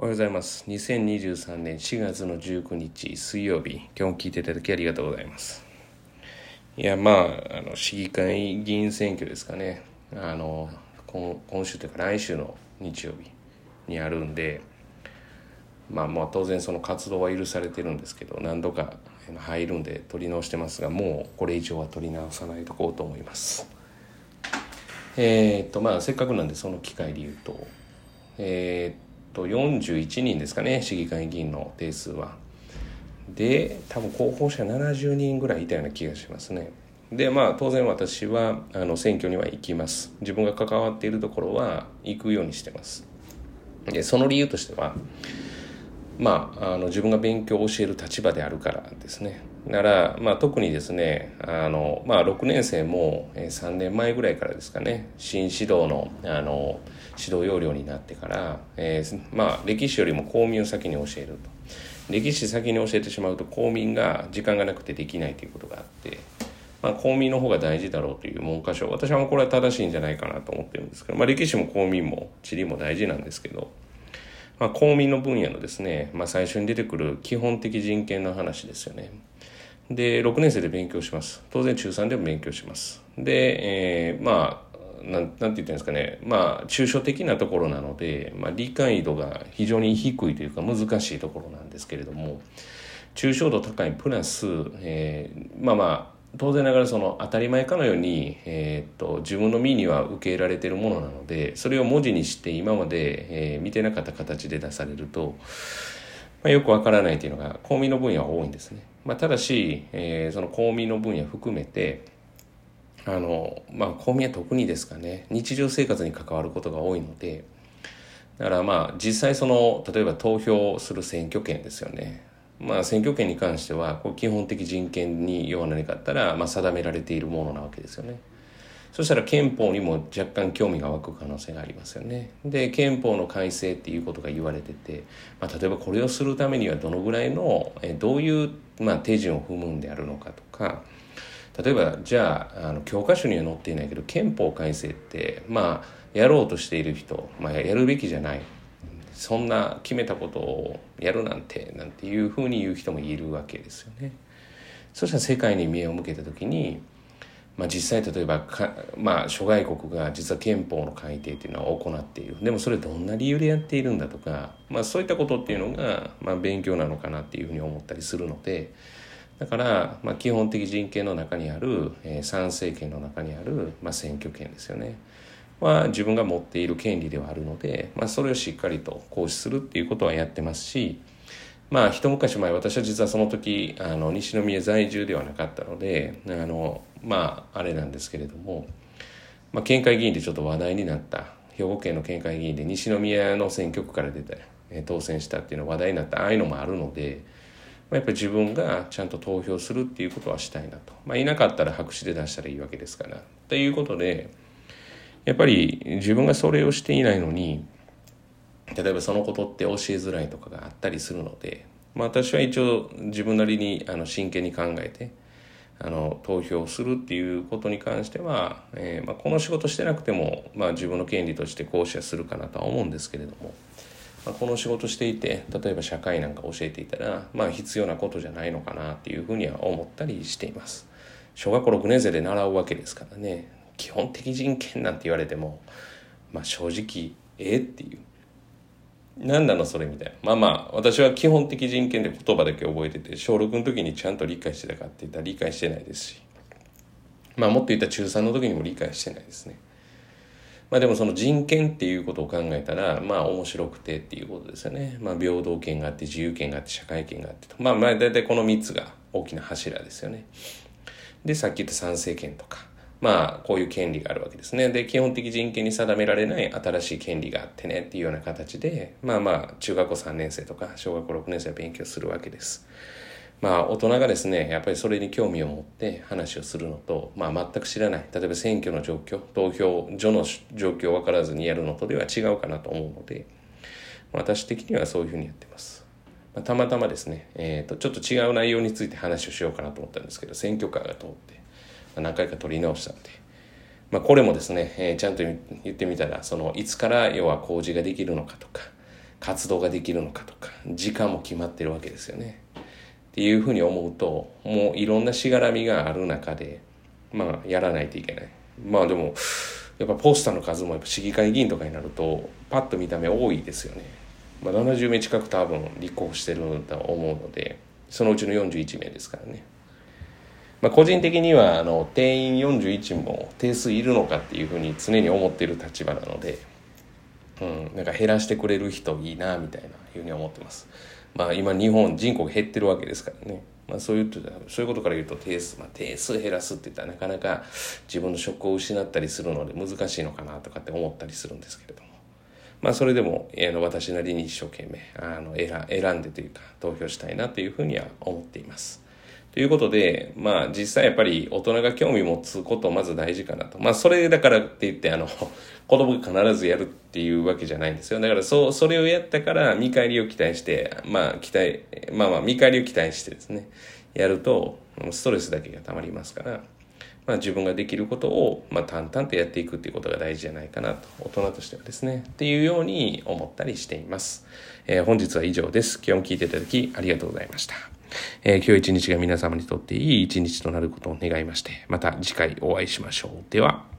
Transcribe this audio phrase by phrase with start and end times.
[0.00, 0.64] おはようございます。
[0.68, 5.66] 2023年4月の19日水曜日、今日も聞いていただきありがとうございます。
[6.76, 9.82] いや、まあ、あの、市議会議員選挙ですかね。
[10.14, 10.70] あの、
[11.08, 13.32] 今今週というか来週の日曜日
[13.88, 14.60] にあるんで、
[15.90, 18.98] まあまあ当然その活動は許されてるんですけど、何度か
[19.36, 23.68] 入るんで取り直してますが、もうこれ以上は取り直さないとこうと思います。
[25.16, 27.66] えーっと、まあせっかくなんでその機会で言うと、
[28.38, 29.07] えーっと、
[29.38, 32.36] と41人ですかね、市議会議員の定数は。
[33.28, 36.72] で、多分候補者70人ぐらいいたような気がしますね。
[37.12, 40.12] で、まあ当然私はあの選挙には行きます。
[40.20, 43.06] 自分が関わっているところは行くようにしてます。
[43.86, 44.96] で、その理由としては、
[46.18, 49.40] まあ、あの自分が勉強を教える立場であるからですね。
[49.66, 56.80] なら、まあ、特にですねあの、まあ、6年生も3年前ぐらいからですかね新指導のあの
[57.18, 61.50] 指導要領になってから、えーまあ、歴史よりも公民を先に教えると
[62.10, 66.18] 歴史先に教えてしまうと公民が時間がなくてできないということがあって、
[66.80, 73.70] まあ、公民の方が大事だろうという文科省私はこれは正しいんじゃないかなと思ってるんですけど、まあ、歴史も公民も地理も大事なんですけど
[74.58, 79.12] まあ、公民の分野のですね、まあ、最初に出てくる基本的人権の話ですよね。
[79.90, 81.42] で、6年生で勉強します。
[81.50, 83.02] 当然中3でも勉強します。
[83.16, 86.18] で、えーまあ、なん、なんて言ってるんですかね。
[86.24, 92.40] まあ、抽象的なところなので、まあ、理解度が非常に低いというか難しいところなんですけれども、
[93.14, 94.46] 抽象度高いプラス、
[94.80, 105.36] えーまあまあ、当然ながらその当たり前かのように、えー、と自分の身には受け入れられているものなのでそれを文字にして今まで、えー見てなかった形で出されると、
[106.42, 108.82] まあ、よくわからないというのが公民の分野は多いんですね。
[109.04, 112.04] まあ、ただし、えーその公民の分野含めて
[113.04, 117.44] あの、まあ、公民は特にですかね日常生活に関わることが多いので
[118.38, 122.27] だからまあ実際その例えば投票する選挙権ですよね
[122.60, 128.18] まあ選挙権に関してはこう基本的人権に要は何かあったら、まあ、定められているものなわけですよね。
[128.92, 132.30] そしたら憲法にも若干興味が湧く可能性がありますよね。
[132.44, 135.04] で憲法の改正っていうことが言われてて、
[135.40, 140.82] まあ、例えばこれをするためにはどのぐらいのえどういう、まあ、手順を踏むんであるのかとか
[141.62, 148.40] 例えばじゃああの教科書には載っていないけど憲法改正ってまあやろうとしている人、まあ、やるべきじゃない。
[149.18, 154.12] そんな決めたことをやるなんてなんていうふうに言う人もいるわけですよね。
[154.94, 156.80] そしたら世界に目を向けた時に、
[157.56, 158.46] まあ、実際例えば、
[158.96, 168.72] まあ、諸外国が実は憲法の改定っていうのを行っているでもそれどんな理由でやっているんだとか、まあ、そういったことっていうのが、まあ、勉強なのかなっていうふうに思ったりするので。
[169.38, 174.96] だから、まあ、基本的人権の中にある、えー参政権の中にある、まあ、選挙権ですよね
[175.60, 181.00] は自分が持っている権利ではあるので、まあ、それをしっかりと行使するっていうことはやってますし
[181.70, 188.66] まあ一昔前私は実はその時あの西宮在住ではなかったのであのまああれなんですけれども、
[189.52, 194.42] まあ、県会議員でちょっと話題になった兵庫県の県会議員で西宮の選挙区から出て
[194.86, 197.38] 当選したっていうのは話題になったああいうのもあるので。
[197.90, 200.92] まあやっぱり自分がちゃんと投票するっていうことはしたいなと。
[201.06, 203.22] まあ、いなかったら白紙で出したらいいわけですから。
[203.48, 204.28] ということで、
[205.28, 207.62] やっぱり自分がそれをしていないのに、
[208.74, 215.10] 例えばそのことって教えづらいとかがあったりするので、まあ、私は一応自分なりにあの真剣に考えて、
[215.80, 223.52] あの投票するっていうことに関しては、えーまあ、この仕事してなくても、まあ、自分の権利として行使はするかなとは思うんですけれども、
[224.24, 230.88] まあ、この仕事していて例えば社会なんか教えていたら、まあ、必要なことじゃないのかなっていうふうには思ったりしています。
[231.34, 233.57] 小学校6年生で習うわけですからね。
[233.78, 235.60] 基本的人権なんて言われても、
[236.30, 237.98] まあ、正直ええっていう
[239.16, 246.22] 何なのそれみたいなまあまあ私は基本的人権で言葉だけ覚えてて小6の時にちゃんと理解してたかって言ったら理解してないですし
[247.36, 249.58] まあもっと言ったら中3の時にも理解してないですね
[250.70, 254.98] まあでもその人権っていうことを考えたら、まあ面白くてっていうことですよね。
[255.00, 257.56] まあ平等権があって自由権があって社会権があってと。
[257.58, 260.26] まあまあ大体この3つが大きな柱ですよね。
[261.24, 262.66] で、さっき言った参政権とか、
[263.00, 264.68] まあこういう権利があるわけですね。
[264.70, 272.66] で、基本的人権に定められない新しい権利があってねっていうような形で、まあまあ中学校3年生とか小学校6年生は勉強するわけです。
[273.40, 280.24] まあ大人がですねやっぱりそれに興味を持って話をするのと、まあ、全く知らない例えば選挙の状況投票所の
[280.54, 283.26] 状況を分からずにやるのとでは違うかなと思うので
[284.12, 285.86] 私的にはそういうふうにやってます、
[286.34, 291.40] まあ、たまたまですね、えー、とちょっと違う内容について話をしようかなと思ったんですけど選挙カーが通って、
[291.96, 293.10] 何回か取り直したんで、
[293.90, 298.62] まあ、これもですね、えーちゃんと言ってみたらそのいつから要は工事ができるのかとか
[299.20, 302.40] 活動ができるのかとか時間も決まってるわけですよね。
[302.54, 302.60] っ
[303.12, 306.60] ていうふうに思うともういろんなしがらみがある中で
[307.12, 308.28] まあやらないといけない。
[308.64, 309.14] まあでも
[309.78, 313.84] やっぱポスターの数もやっぱ市議会議員とかになるとパッと見た目多いですよね。
[314.42, 317.58] まあ、70名近く多分立候補してると思うので
[317.90, 319.42] そのうちの41名ですからね。
[320.60, 326.38] まあ、個人的にはあの定員41も定数いるのかっていうふうに常に思っている立場なので、
[327.40, 330.68] うん、なんか減らしてくれる人いいなみたいなふうに思ってます。
[331.14, 333.42] まあ、今日本人口減ってるわけですからね。
[333.68, 334.10] まあ、そういう
[334.48, 337.44] そういうことから言うと定数、まあ、定数減らすって言ったらなかなか
[337.86, 341.88] 自分の職を失ったりするので難しいのかなとかって思ったりするんですけれども。
[342.60, 348.87] まあ、それでも、えー、私なりに一生懸命あの選選んでというか投票したいなというふうには思っています。
[349.38, 353.60] ということで、まあ実際やっぱり大人が興味持つことまず大事かなと。
[353.60, 355.06] まあそれだからって言ってあの、
[355.68, 358.00] 子供が必ずやるっていうわけじゃないんですよ。
[358.00, 361.60] だからそう、それをやったから見返りを期待して、まあ期待、
[361.92, 363.48] まあまあ見返りを期待してですね、
[363.94, 364.58] やると
[364.90, 366.40] ストレスだけが溜まりますから、
[367.06, 374.26] まあ自分ができることを、まあ淡々とやっていくっていうことが大事じゃないかなと、大人としてはですね、っていうように思ったりしています。
[374.66, 375.76] えー、本日は以上です。
[375.76, 377.77] 今日も聞いていただきありがとうございました。
[378.24, 383.10] えー、今日一日が皆様にとっていい一日となることを願いまして、また次回お会いしましょう。
[383.30, 383.77] では。